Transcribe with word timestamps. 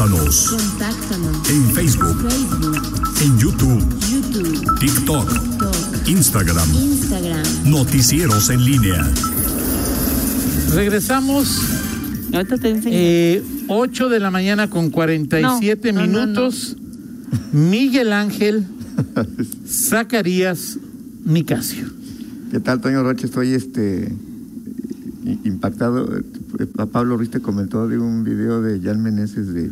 Contáctanos 0.00 0.48
Contáctanos. 0.48 1.50
en 1.50 1.74
Facebook, 1.74 2.16
Facebook, 2.26 2.76
en 3.22 3.38
YouTube, 3.38 3.84
YouTube, 4.10 4.78
TikTok, 4.80 5.28
TikTok, 5.30 6.08
Instagram. 6.08 6.68
Instagram. 6.74 7.42
Noticieros 7.66 8.48
en 8.48 8.64
línea. 8.64 9.06
Regresamos 10.74 11.60
Ahorita 12.32 12.56
te 12.56 12.70
enseño. 12.70 12.96
eh, 12.96 13.42
8 13.68 14.08
de 14.08 14.20
la 14.20 14.30
mañana 14.30 14.70
con 14.70 14.88
47 14.88 15.92
No, 15.92 16.00
no, 16.00 16.06
no, 16.06 16.26
minutos. 16.26 16.78
Miguel 17.52 18.14
Ángel, 18.14 18.64
Zacarías, 19.68 20.78
Nicasio. 21.26 21.84
¿Qué 22.50 22.58
tal, 22.60 22.80
Toño 22.80 23.02
Roche? 23.02 23.26
Estoy 23.26 23.52
este 23.52 24.10
impactado. 25.44 26.16
Eh, 26.16 26.22
Pablo 26.90 27.18
Ruiz 27.18 27.28
te 27.28 27.40
comentó 27.40 27.86
de 27.86 27.98
un 27.98 28.24
video 28.24 28.62
de 28.62 28.80
Jan 28.80 29.02
Meneses, 29.02 29.52
de 29.52 29.70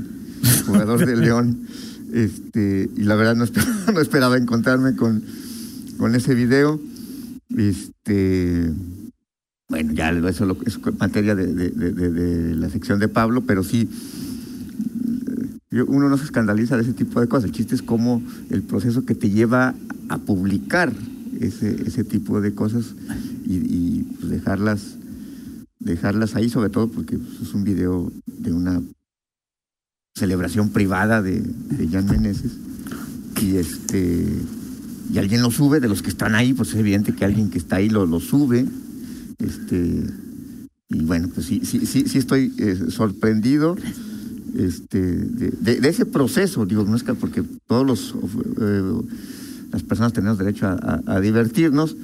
jugador 0.66 1.04
de 1.04 1.16
León. 1.16 1.66
Este, 2.12 2.88
y 2.96 3.02
la 3.02 3.16
verdad 3.16 3.36
no 3.92 4.00
esperaba, 4.00 4.36
encontrarme 4.36 4.96
con, 4.96 5.22
con 5.98 6.14
ese 6.14 6.34
video. 6.34 6.80
Este, 7.56 8.72
bueno, 9.68 9.92
ya 9.92 10.10
eso 10.10 10.56
es 10.66 10.78
materia 10.98 11.34
de, 11.34 11.52
de- 11.52 12.54
la 12.56 12.70
sección 12.70 12.98
de 12.98 13.08
Pablo, 13.08 13.42
pero 13.42 13.62
sí, 13.62 13.88
uno 15.86 16.08
no 16.08 16.16
se 16.16 16.24
escandaliza 16.24 16.76
de 16.76 16.82
ese 16.82 16.92
tipo 16.94 17.20
de 17.20 17.28
cosas. 17.28 17.44
El 17.44 17.52
chiste 17.52 17.74
es 17.74 17.82
cómo 17.82 18.22
el 18.50 18.62
proceso 18.62 19.04
que 19.04 19.14
te 19.14 19.30
lleva 19.30 19.74
a 20.08 20.18
publicar 20.18 20.92
ese, 21.40 21.82
ese 21.86 22.04
tipo 22.04 22.40
de 22.40 22.54
cosas 22.54 22.94
y, 23.46 23.54
y, 23.56 24.02
pues, 24.18 24.30
dejarlas 24.30 24.94
dejarlas 25.80 26.34
ahí, 26.34 26.50
sobre 26.50 26.70
todo 26.70 26.88
porque 26.88 27.16
pues, 27.18 27.40
es 27.48 27.54
un 27.54 27.64
video 27.64 28.10
de 28.26 28.52
una 28.52 28.82
celebración 30.18 30.70
privada 30.70 31.22
de, 31.22 31.40
de 31.40 31.88
Jan 31.88 32.06
Meneses. 32.06 32.52
Y 33.40 33.56
este 33.56 34.26
y 35.12 35.16
alguien 35.18 35.40
lo 35.42 35.50
sube 35.50 35.80
de 35.80 35.88
los 35.88 36.02
que 36.02 36.10
están 36.10 36.34
ahí, 36.34 36.52
pues 36.52 36.70
es 36.70 36.74
evidente 36.76 37.14
que 37.14 37.24
alguien 37.24 37.48
que 37.50 37.56
está 37.58 37.76
ahí 37.76 37.88
lo, 37.88 38.04
lo 38.04 38.20
sube, 38.20 38.66
este 39.38 40.04
y 40.90 41.04
bueno, 41.04 41.28
pues 41.34 41.46
sí, 41.46 41.60
sí, 41.64 41.86
sí, 41.86 42.04
sí 42.06 42.18
estoy 42.18 42.52
eh, 42.58 42.76
sorprendido 42.88 43.76
este, 44.56 44.98
de, 45.00 45.88
ese 45.88 46.06
proceso, 46.06 46.64
digo, 46.66 46.84
no 46.84 46.96
es 46.96 47.02
que 47.02 47.14
porque 47.14 47.42
todos 47.66 47.86
los 47.86 48.14
eh, 48.60 48.82
las 49.70 49.82
personas 49.82 50.12
tenemos 50.14 50.38
derecho 50.38 50.66
a, 50.66 50.72
a- 51.06 51.14
a 51.16 51.20
divertirnos, 51.20 51.94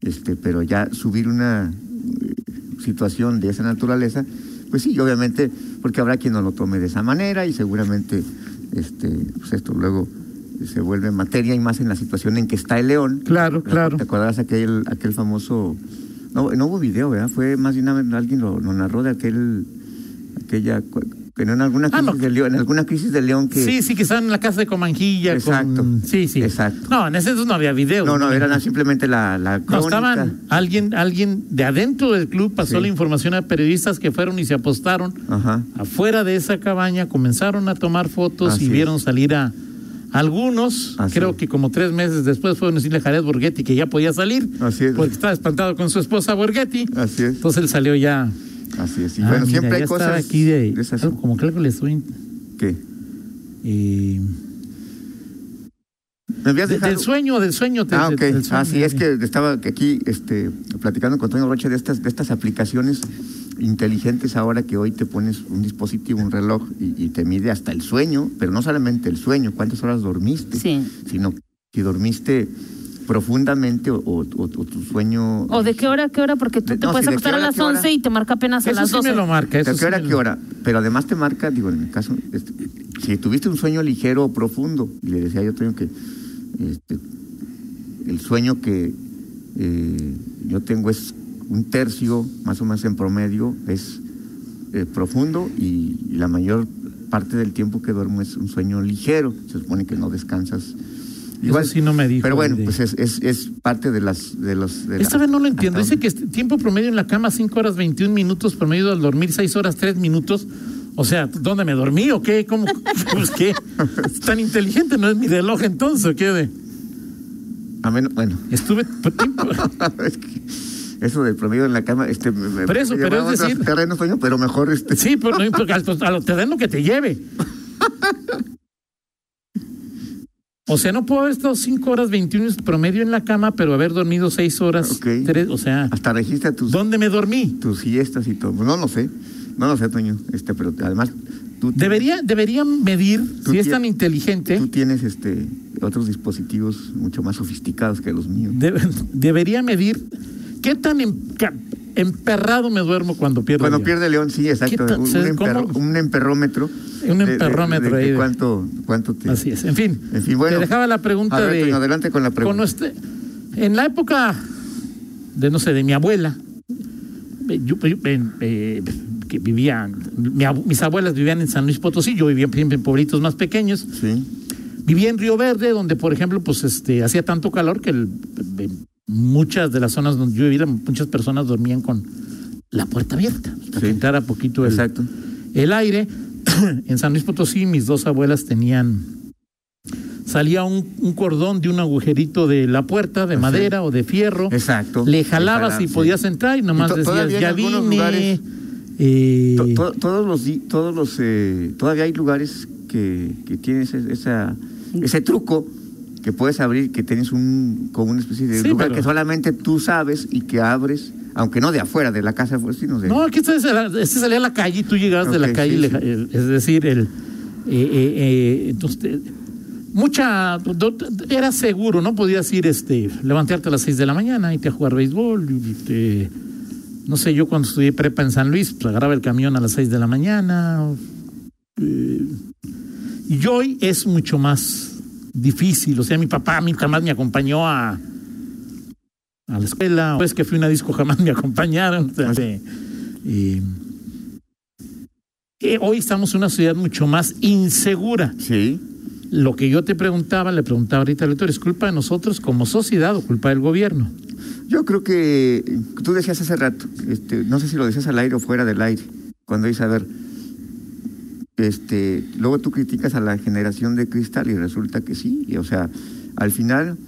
este, 0.00 0.34
pero 0.36 0.62
ya 0.62 0.88
subir 0.92 1.28
una 1.28 1.72
eh, 1.72 2.34
situación 2.84 3.40
de 3.40 3.50
esa 3.50 3.62
naturaleza, 3.62 4.24
pues 4.70 4.82
sí, 4.82 4.98
obviamente, 4.98 5.50
porque 5.84 6.00
habrá 6.00 6.16
quien 6.16 6.32
no 6.32 6.40
lo 6.40 6.52
tome 6.52 6.78
de 6.78 6.86
esa 6.86 7.02
manera 7.02 7.44
y 7.44 7.52
seguramente 7.52 8.24
este, 8.72 9.06
pues 9.38 9.52
esto 9.52 9.74
luego 9.74 10.08
se 10.64 10.80
vuelve 10.80 11.10
materia 11.10 11.54
y 11.54 11.60
más 11.60 11.78
en 11.78 11.90
la 11.90 11.94
situación 11.94 12.38
en 12.38 12.46
que 12.46 12.56
está 12.56 12.80
el 12.80 12.88
león. 12.88 13.20
Claro, 13.22 13.62
claro. 13.62 13.98
¿Te 13.98 14.04
acordarás 14.04 14.38
aquel, 14.38 14.84
aquel 14.86 15.12
famoso... 15.12 15.76
No, 16.32 16.50
no 16.52 16.66
hubo 16.68 16.78
video, 16.78 17.10
¿verdad? 17.10 17.28
Fue 17.28 17.58
más 17.58 17.76
vez 17.76 18.14
alguien 18.14 18.40
lo, 18.40 18.60
lo 18.60 18.72
narró 18.72 19.02
de 19.02 19.10
aquel... 19.10 19.66
aquella... 20.42 20.82
no 21.36 21.52
en 21.54 21.62
alguna 21.62 21.88
Ah, 21.88 21.98
crisis 21.98 22.06
no. 22.14 22.20
de 22.22 22.30
león, 22.30 22.52
en 22.54 22.60
alguna 22.60 22.84
crisis 22.86 23.10
de 23.10 23.20
león 23.20 23.48
que... 23.48 23.64
Sí, 23.64 23.82
sí, 23.82 23.96
que 23.96 24.02
estaban 24.02 24.24
en 24.24 24.30
la 24.30 24.38
casa 24.38 24.60
de 24.60 24.66
Comanjilla. 24.66 25.30
con- 25.32 25.38
Exacto, 25.38 25.86
Sí, 26.04 26.28
sí. 26.28 26.42
exacto. 26.42 26.86
No, 26.90 27.08
en 27.08 27.16
ese 27.16 27.30
entonces 27.30 27.48
no 27.48 27.54
había 27.54 27.72
video. 27.72 28.04
No, 28.06 28.18
no, 28.18 28.30
era 28.30 28.60
simplemente 28.60 29.08
la, 29.08 29.36
la 29.38 29.58
No, 29.58 29.80
estaban, 29.80 30.42
alguien, 30.48 30.94
alguien 30.94 31.44
de 31.50 31.64
adentro 31.64 32.12
del 32.12 32.28
club 32.28 32.54
pasó 32.54 32.76
Sí. 32.76 32.82
la 32.82 32.86
información 32.88 33.34
a 33.34 33.42
periodistas 33.42 33.98
que 33.98 34.12
fueron 34.12 34.38
y 34.38 34.44
se 34.44 34.54
apostaron 34.54 35.12
Ajá. 35.28 35.62
afuera 35.76 36.22
de 36.22 36.36
esa 36.36 36.60
cabaña, 36.60 37.08
comenzaron 37.08 37.68
a 37.68 37.74
tomar 37.74 38.08
fotos 38.08 38.54
Así 38.54 38.64
y 38.64 38.66
es. 38.68 38.72
vieron 38.72 39.00
salir 39.00 39.34
a 39.34 39.52
algunos, 40.12 40.94
Así 40.98 41.14
creo 41.18 41.30
es. 41.30 41.36
que 41.36 41.48
como 41.48 41.70
tres 41.70 41.90
meses 41.90 42.24
después 42.24 42.56
fueron 42.56 42.76
a 42.76 42.78
decirle 42.78 42.98
a 42.98 43.00
Jared 43.00 43.22
Borghetti 43.24 43.64
que 43.64 43.74
ya 43.74 43.86
podía 43.86 44.12
salir, 44.12 44.48
Así 44.60 44.84
es. 44.84 44.94
porque 44.94 45.12
estaba 45.12 45.32
espantado 45.32 45.74
con 45.74 45.90
su 45.90 45.98
esposa 45.98 46.34
Borghetti. 46.34 46.86
Así 46.96 47.24
es. 47.24 47.30
Entonces 47.34 47.64
él 47.64 47.68
salió 47.68 47.94
ya. 47.96 48.30
Así 48.78 49.02
es. 49.04 49.18
Y 49.18 49.22
Ah, 49.22 49.28
bueno, 49.30 49.46
mira, 49.46 49.60
siempre 49.60 49.80
hay 49.82 49.86
cosas. 49.88 50.24
aquí 50.24 50.42
de, 50.44 50.72
de 50.72 50.80
esas- 50.80 51.02
algo 51.04 51.20
como 51.20 51.36
que 51.36 51.44
algo 51.46 51.60
le 51.60 51.68
estoy. 51.68 52.02
¿Qué? 52.58 52.76
eh, 53.64 54.20
Me 56.44 56.50
habías 56.50 56.68
de- 56.68 56.74
dejado- 56.76 56.90
del 56.92 56.98
sueño, 57.00 57.40
del 57.40 57.52
sueño. 57.52 57.86
te- 57.86 57.94
Ah, 57.94 58.08
ok. 58.08 58.18
del 58.20 58.44
sueño, 58.44 58.60
Ah, 58.60 58.64
sí, 58.64 58.82
es 58.82 58.94
que 58.94 59.14
estaba 59.22 59.52
aquí 59.52 59.98
este, 60.06 60.50
platicando 60.80 61.18
con 61.18 61.30
Toño 61.30 61.48
Roche 61.48 61.68
de 61.68 61.76
estas, 61.76 62.02
de 62.02 62.08
estas 62.08 62.30
aplicaciones 62.30 63.00
inteligentes 63.58 64.36
ahora 64.36 64.62
que 64.62 64.76
hoy 64.76 64.90
te 64.90 65.06
pones 65.06 65.42
un 65.48 65.62
dispositivo, 65.62 66.20
un 66.20 66.30
reloj 66.30 66.62
y, 66.80 67.04
y 67.04 67.08
te 67.10 67.24
mide 67.24 67.50
hasta 67.50 67.72
el 67.72 67.80
sueño, 67.82 68.30
pero 68.38 68.50
no 68.52 68.62
solamente 68.62 69.08
el 69.08 69.16
sueño, 69.16 69.52
cuántas 69.54 69.82
horas 69.82 70.02
dormiste, 70.02 70.58
Sí. 70.58 70.82
sino 71.08 71.32
si 71.72 71.80
dormiste 71.82 72.48
profundamente 73.06 73.90
o, 73.90 73.96
o- 74.04 74.20
o- 74.36 74.42
o 74.44 74.48
tu 74.64 74.82
sueño... 74.82 75.42
¿O 75.46 75.62
de 75.62 75.74
qué 75.74 75.88
hora 75.88 76.04
a 76.04 76.08
qué 76.08 76.20
hora? 76.20 76.36
Porque 76.36 76.60
tú 76.60 76.72
De- 76.74 76.78
te 76.78 76.86
no, 76.86 76.92
puedes 76.92 77.06
sí, 77.06 77.12
¿de 77.12 77.16
qué 77.16 77.28
acostar 77.28 77.34
a 77.34 77.36
hora 77.36 77.44
a 77.44 77.48
las 77.48 77.54
qué 77.56 77.62
hora? 77.62 77.76
11 77.78 77.92
y 77.92 77.98
te 78.00 78.10
marca 78.10 78.34
apenas 78.34 78.66
a 78.66 78.70
Eso 78.70 78.80
las 78.80 78.88
sí 78.90 78.96
12. 78.96 79.10
me 79.10 79.16
lo 79.16 79.26
marca. 79.26 79.58
Eso 79.60 79.70
¿De 79.70 79.74
sí 79.74 79.80
qué 79.80 79.86
hora, 79.86 80.00
qué 80.02 80.08
lo- 80.08 80.18
hora? 80.18 80.38
Pero 80.62 80.78
además 80.78 81.06
te 81.06 81.14
marca, 81.14 81.50
digo, 81.50 81.68
en 81.70 81.80
mi 81.80 81.86
caso, 81.90 82.16
este, 82.32 82.52
si 83.02 83.16
tuviste 83.18 83.48
un 83.48 83.56
sueño 83.56 83.82
ligero 83.82 84.24
o 84.24 84.32
profundo, 84.32 84.88
y 85.02 85.08
le 85.08 85.20
decía 85.20 85.42
yo 85.42 85.54
tengo 85.54 85.74
que 85.74 85.88
este, 86.58 86.98
el 88.06 88.20
sueño 88.20 88.60
que 88.60 88.94
eh, 89.58 90.16
yo 90.48 90.60
tengo 90.60 90.90
es 90.90 91.14
un 91.48 91.64
tercio, 91.64 92.26
más 92.44 92.60
o 92.60 92.64
menos 92.64 92.84
en 92.84 92.96
promedio, 92.96 93.54
es 93.68 94.00
eh, 94.72 94.86
profundo 94.86 95.48
y, 95.58 95.96
y 96.10 96.14
la 96.16 96.26
mayor 96.28 96.66
parte 97.10 97.36
del 97.36 97.52
tiempo 97.52 97.80
que 97.82 97.92
duermo 97.92 98.22
es 98.22 98.36
un 98.36 98.48
sueño 98.48 98.80
ligero. 98.82 99.32
Se 99.46 99.58
supone 99.60 99.84
que 99.84 99.94
no 99.94 100.10
descansas. 100.10 100.74
Eso 101.42 101.64
sí 101.64 101.80
no 101.82 101.92
me 101.92 102.08
dijo. 102.08 102.22
Pero 102.22 102.36
bueno, 102.36 102.56
de- 102.56 102.64
pues 102.64 102.80
es, 102.80 102.94
es, 102.94 103.20
es 103.22 103.50
parte 103.62 103.90
de 103.90 104.00
las... 104.00 104.40
De 104.40 104.54
los, 104.54 104.86
de 104.88 105.00
Esta 105.02 105.16
la- 105.16 105.22
vez 105.22 105.30
no 105.30 105.38
lo 105.38 105.46
entiendo. 105.48 105.78
Dice 105.78 105.98
que 105.98 106.06
este 106.06 106.26
tiempo 106.26 106.56
promedio 106.58 106.88
en 106.88 106.96
la 106.96 107.06
cama 107.06 107.30
5 107.30 107.58
horas 107.58 107.76
21 107.76 108.12
minutos, 108.14 108.54
promedio 108.56 108.90
al 108.92 109.00
dormir 109.00 109.32
6 109.32 109.54
horas 109.56 109.76
3 109.76 109.96
minutos. 109.96 110.46
O 110.96 111.04
sea, 111.04 111.26
¿dónde 111.26 111.64
me 111.64 111.72
dormí 111.72 112.10
o 112.12 112.22
qué? 112.22 112.46
¿Cómo? 112.46 112.66
Pues 113.12 113.30
qué. 113.30 113.52
Es 114.06 114.20
tan 114.20 114.40
inteligente, 114.40 114.96
¿no 114.96 115.08
es 115.10 115.16
mi 115.16 115.26
reloj 115.26 115.62
entonces 115.64 116.06
o 116.06 116.14
qué? 116.14 116.26
De? 116.32 116.48
A 117.82 117.90
menos, 117.90 118.14
bueno, 118.14 118.38
Estuve 118.50 118.84
tiempo. 119.18 119.46
Es 120.06 120.16
que 120.16 120.42
eso 121.00 121.22
del 121.24 121.36
promedio 121.36 121.66
en 121.66 121.72
la 121.74 121.84
cama, 121.84 122.06
este, 122.08 122.30
me, 122.30 122.64
Pero 122.66 122.80
eso, 122.80 122.96
me 122.96 123.02
pero 123.02 123.30
es 123.30 123.38
decir- 123.40 123.62
terrenos, 123.64 123.98
pero 124.20 124.38
mejor 124.38 124.72
este. 124.72 124.96
Sí, 124.96 125.16
pero 125.18 125.36
no 125.36 125.44
importa, 125.50 125.74
a 125.74 126.10
lo 126.10 126.22
te 126.22 126.34
den 126.36 126.48
lo 126.48 126.56
que 126.56 126.68
te 126.68 126.82
lleve. 126.82 127.18
O 130.74 130.78
sea, 130.78 130.92
no 130.92 131.06
puedo 131.06 131.20
haber 131.22 131.32
estado 131.32 131.54
5 131.54 131.90
horas 131.90 132.10
21 132.10 132.50
promedio 132.64 133.02
en 133.02 133.10
la 133.10 133.22
cama, 133.24 133.52
pero 133.52 133.74
haber 133.74 133.92
dormido 133.92 134.30
6 134.30 134.60
horas 134.60 134.90
Ok. 134.92 135.06
3. 135.24 135.48
O 135.50 135.58
sea, 135.58 135.88
Hasta 135.90 136.12
registra 136.12 136.52
tus, 136.52 136.72
¿dónde 136.72 136.98
me 136.98 137.08
dormí? 137.08 137.56
tus 137.60 137.80
siestas 137.80 138.26
y 138.26 138.34
todo. 138.34 138.52
No 138.64 138.76
lo 138.76 138.88
sé, 138.88 139.08
no 139.56 139.66
lo 139.66 139.76
sé, 139.76 139.88
Toño. 139.88 140.16
Este, 140.32 140.52
pero 140.54 140.74
además, 140.82 141.10
tú, 141.60 141.72
Debería, 141.74 142.20
deberían 142.22 142.82
medir, 142.84 143.20
Tú 143.44 143.52
si 143.52 143.58
es 143.58 143.70
tan 143.70 143.84
inteligente, 143.84 144.58
tú 144.58 144.68
tienes 144.68 145.02
este, 145.02 145.46
otros 145.80 146.06
dispositivos 146.06 146.92
mucho 146.94 147.22
más 147.22 147.36
sofisticados 147.36 148.00
que 148.00 148.12
los 148.12 148.26
míos. 148.28 148.52
de- 148.58 148.74
debería 149.12 149.62
medir 149.62 150.04
qué 150.62 150.74
tan 150.74 150.98
emca- 151.00 151.52
emperrado 151.96 152.70
me 152.70 152.80
duermo 152.80 153.16
cuando 153.16 153.42
pierdo. 153.44 153.62
Cuando 153.62 153.78
día. 153.78 153.84
pierde 153.86 154.10
León, 154.10 154.30
sí, 154.30 154.48
exacto. 154.48 154.84
Un, 154.98 155.06
¿Sabes 155.06 155.30
emperro- 155.32 155.70
un 155.76 155.96
emperrómetro. 155.96 156.68
Un 157.06 157.18
de- 157.18 157.26
de- 157.26 157.32
emperrómetro 157.32 157.96
de 157.96 158.04
ahí 158.04 158.14
¿Cuánto, 158.14 158.66
cuánto 158.86 159.14
te.? 159.14 159.30
Así 159.30 159.50
es. 159.50 159.64
En 159.64 159.74
fin, 159.74 160.00
En 160.12 160.22
fin, 160.22 160.38
bueno. 160.38 160.56
te 160.56 160.60
dejaba 160.62 160.86
la 160.86 160.98
pregunta 160.98 161.40
de. 161.46 161.72
Adelante 161.72 162.10
con 162.10 162.22
la 162.22 162.30
con 162.30 162.34
pregunta. 162.34 162.56
nuestra- 162.56 162.92
en 163.56 163.76
la 163.76 163.84
época 163.86 164.34
de, 165.36 165.50
no 165.50 165.58
sé, 165.58 165.72
de 165.72 165.84
mi 165.84 165.92
abuela, 165.92 166.36
eh, 167.48 167.60
yo, 167.64 167.76
yo, 167.76 167.96
eh, 168.40 168.82
que 169.28 169.38
vivían, 169.38 169.96
mi 170.16 170.44
mis 170.66 170.82
abuelas 170.82 171.14
vivían 171.14 171.40
en 171.40 171.48
San 171.48 171.64
Luis 171.64 171.78
Potosí, 171.78 172.14
yo 172.16 172.26
vivía 172.26 172.48
siempre 172.52 172.76
en 172.76 172.82
pueblitos 172.82 173.20
más 173.20 173.34
pequeños. 173.34 173.86
Sí, 174.00 174.24
Vivía 174.86 175.08
en 175.08 175.16
Río 175.16 175.38
Verde, 175.38 175.70
donde, 175.70 175.96
por 175.96 176.12
ejemplo, 176.12 176.40
pues 176.42 176.62
este 176.62 177.02
hacía 177.02 177.24
tanto 177.24 177.50
calor 177.50 177.80
que 177.80 177.88
el- 177.88 178.08
muchas 179.14 179.70
de 179.72 179.80
las 179.80 179.92
zonas 179.92 180.16
donde 180.18 180.36
yo 180.38 180.44
vivía, 180.48 180.66
muchas 180.66 181.06
personas 181.06 181.46
dormían 181.46 181.80
con 181.80 182.04
la 182.70 182.86
puerta 182.86 183.14
abierta, 183.14 183.54
para 183.70 183.80
que 183.80 183.86
Sí. 183.86 183.92
entrara 183.92 184.20
poquito 184.20 184.64
el, 184.66 184.72
exacto. 184.72 185.04
el 185.54 185.72
aire. 185.72 186.06
en 186.86 186.98
San 186.98 187.12
Luis 187.12 187.24
Potosí, 187.24 187.64
mis 187.66 187.86
dos 187.86 188.06
abuelas 188.06 188.44
tenían. 188.44 189.04
Salía 190.26 190.64
un, 190.64 190.86
un 191.00 191.12
cordón 191.12 191.60
de 191.60 191.68
un 191.68 191.78
agujerito 191.80 192.46
de 192.48 192.66
la 192.66 192.82
puerta, 192.86 193.26
de 193.26 193.34
Así. 193.34 193.42
madera 193.42 193.82
o 193.82 193.90
de 193.90 194.04
fierro. 194.04 194.48
Exacto. 194.52 195.04
Le 195.06 195.22
jalabas 195.24 195.80
y 195.80 195.86
sí. 195.88 195.94
podías 195.94 196.24
entrar 196.24 196.58
y 196.58 196.62
nomás 196.62 196.92
Y 196.92 196.96
decías, 197.00 197.30
ya 197.40 197.52
vine. 197.52 197.70
lugares- 197.80 198.40
eh, 198.98 199.54
To- 199.56 199.66
to- 199.74 199.92
todos 199.92 200.26
los 200.26 200.68
todos 200.68 200.94
los 200.94 201.16
eh, 201.20 201.72
todavía 201.78 202.04
hay 202.04 202.12
lugares 202.12 202.66
que, 202.88 203.32
que 203.46 203.56
tienen 203.56 203.82
ese, 203.82 204.10
esa, 204.12 204.56
ese 205.02 205.20
truco 205.20 205.66
que 206.24 206.32
puedes 206.32 206.58
abrir 206.58 206.90
que 206.90 207.02
tienes 207.04 207.30
un 207.32 207.90
como 207.92 208.10
una 208.10 208.20
especie 208.20 208.46
de 208.48 208.62
Sí, 208.62 208.68
lugar 208.68 208.88
pero- 208.88 208.96
que 208.96 209.02
solamente 209.04 209.52
tú 209.52 209.78
sabes 209.78 210.26
y 210.30 210.40
que 210.40 210.60
abres 210.60 211.12
aunque 211.34 211.60
no 211.60 211.70
de 211.70 211.80
afuera 211.80 212.10
de 212.12 212.22
la 212.22 212.32
casa 212.32 212.58
pues, 212.58 212.78
sino 212.78 212.98
de 212.98 213.08
No, 213.08 213.22
aquí 213.22 213.40
este, 213.40 213.60
salía 213.60 214.36
a 214.38 214.40
la 214.40 214.52
calle 214.54 214.80
y 214.80 214.82
tú 214.84 214.96
llegabas 214.96 215.30
de 215.30 215.38
la 215.38 215.52
calle, 215.52 215.72
sí, 215.72 215.76
y 215.76 215.80
le- 215.80 215.90
sí. 215.90 216.28
es 216.32 216.46
decir, 216.46 216.86
el, 216.86 217.00
Eh, 217.02 217.08
eh, 217.66 218.14
eh, 218.16 218.66
entonces, 218.70 219.20
mucha, 219.94 220.58
era 221.30 221.50
seguro, 221.50 222.02
¿no? 222.02 222.14
Podías 222.14 222.52
ir, 222.52 222.66
este, 222.66 223.08
levantarte 223.22 223.68
a 223.68 223.72
las 223.72 223.80
6 223.82 223.96
de 223.96 224.04
la 224.06 224.12
mañana, 224.14 224.52
irte 224.54 224.68
a 224.68 224.72
jugar 224.72 224.94
béisbol, 224.94 225.48
y 225.50 225.72
te- 225.86 226.30
no 227.06 227.16
sé, 227.16 227.32
yo 227.34 227.46
cuando 227.46 227.66
estudié 227.68 227.92
prepa 227.92 228.22
en 228.22 228.30
San 228.32 228.50
Luis, 228.50 228.72
pues 228.72 228.86
agarraba 228.86 229.14
el 229.14 229.20
camión 229.22 229.56
a 229.56 229.60
las 229.60 229.72
6 229.72 229.88
de 229.90 229.98
la 229.98 230.06
mañana. 230.06 230.86
eh, 231.80 232.20
y 233.28 233.46
hoy 233.46 233.78
es 233.80 234.06
mucho 234.06 234.38
más 234.38 234.93
difícil, 235.34 235.98
o 235.98 236.04
sea, 236.04 236.16
mi 236.16 236.26
papá 236.26 236.56
a 236.56 236.60
mí 236.60 236.72
jamás 236.72 237.02
me 237.02 237.10
acompañó 237.10 237.66
a, 237.66 237.98
a 239.48 239.58
la 239.58 239.64
escuela, 239.64 240.16
o 240.16 240.22
es 240.22 240.32
que 240.32 240.44
fui 240.44 240.56
a 240.56 240.60
una 240.60 240.68
disco 240.68 240.92
jamás 240.92 241.18
me 241.18 241.30
acompañaron. 241.30 242.10
o 242.10 242.14
sea, 242.14 242.32
eh, 242.38 242.60
eh, 243.26 243.62
eh, 245.60 245.78
hoy 245.80 245.98
estamos 245.98 246.32
en 246.32 246.38
una 246.38 246.48
sociedad 246.48 246.76
mucho 246.76 247.06
más 247.06 247.34
insegura. 247.40 248.32
Sí. 248.38 248.80
Lo 249.30 249.56
que 249.56 249.68
yo 249.68 249.82
te 249.82 249.96
preguntaba, 249.96 250.52
le 250.52 250.62
preguntaba 250.62 251.00
ahorita 251.00 251.24
al 251.24 251.30
lector, 251.30 251.50
¿es 251.50 251.58
culpa 251.58 251.86
de 251.86 251.92
nosotros 251.92 252.40
como 252.40 252.64
sociedad 252.66 253.16
o 253.16 253.20
culpa 253.20 253.48
del 253.48 253.58
gobierno? 253.58 254.08
Yo 254.68 254.84
creo 254.84 255.02
que 255.02 255.80
tú 256.04 256.12
decías 256.12 256.40
hace 256.40 256.54
rato, 256.54 256.86
este, 257.08 257.42
no 257.44 257.58
sé 257.58 257.68
si 257.68 257.76
lo 257.76 257.84
decías 257.84 258.06
al 258.06 258.18
aire 258.18 258.36
o 258.36 258.40
fuera 258.40 258.64
del 258.64 258.80
aire, 258.80 259.02
cuando 259.44 259.66
dices, 259.66 259.82
a 259.82 259.88
ver, 259.88 260.06
este, 261.56 262.24
luego 262.38 262.58
tú 262.58 262.70
criticas 262.70 263.14
a 263.14 263.20
la 263.20 263.38
generación 263.38 263.94
de 263.96 264.08
cristal 264.08 264.48
y 264.50 264.54
resulta 264.54 265.00
que 265.02 265.14
sí, 265.14 265.44
y, 265.48 265.56
o 265.56 265.64
sea, 265.64 265.88
al 266.36 266.50
final 266.50 266.98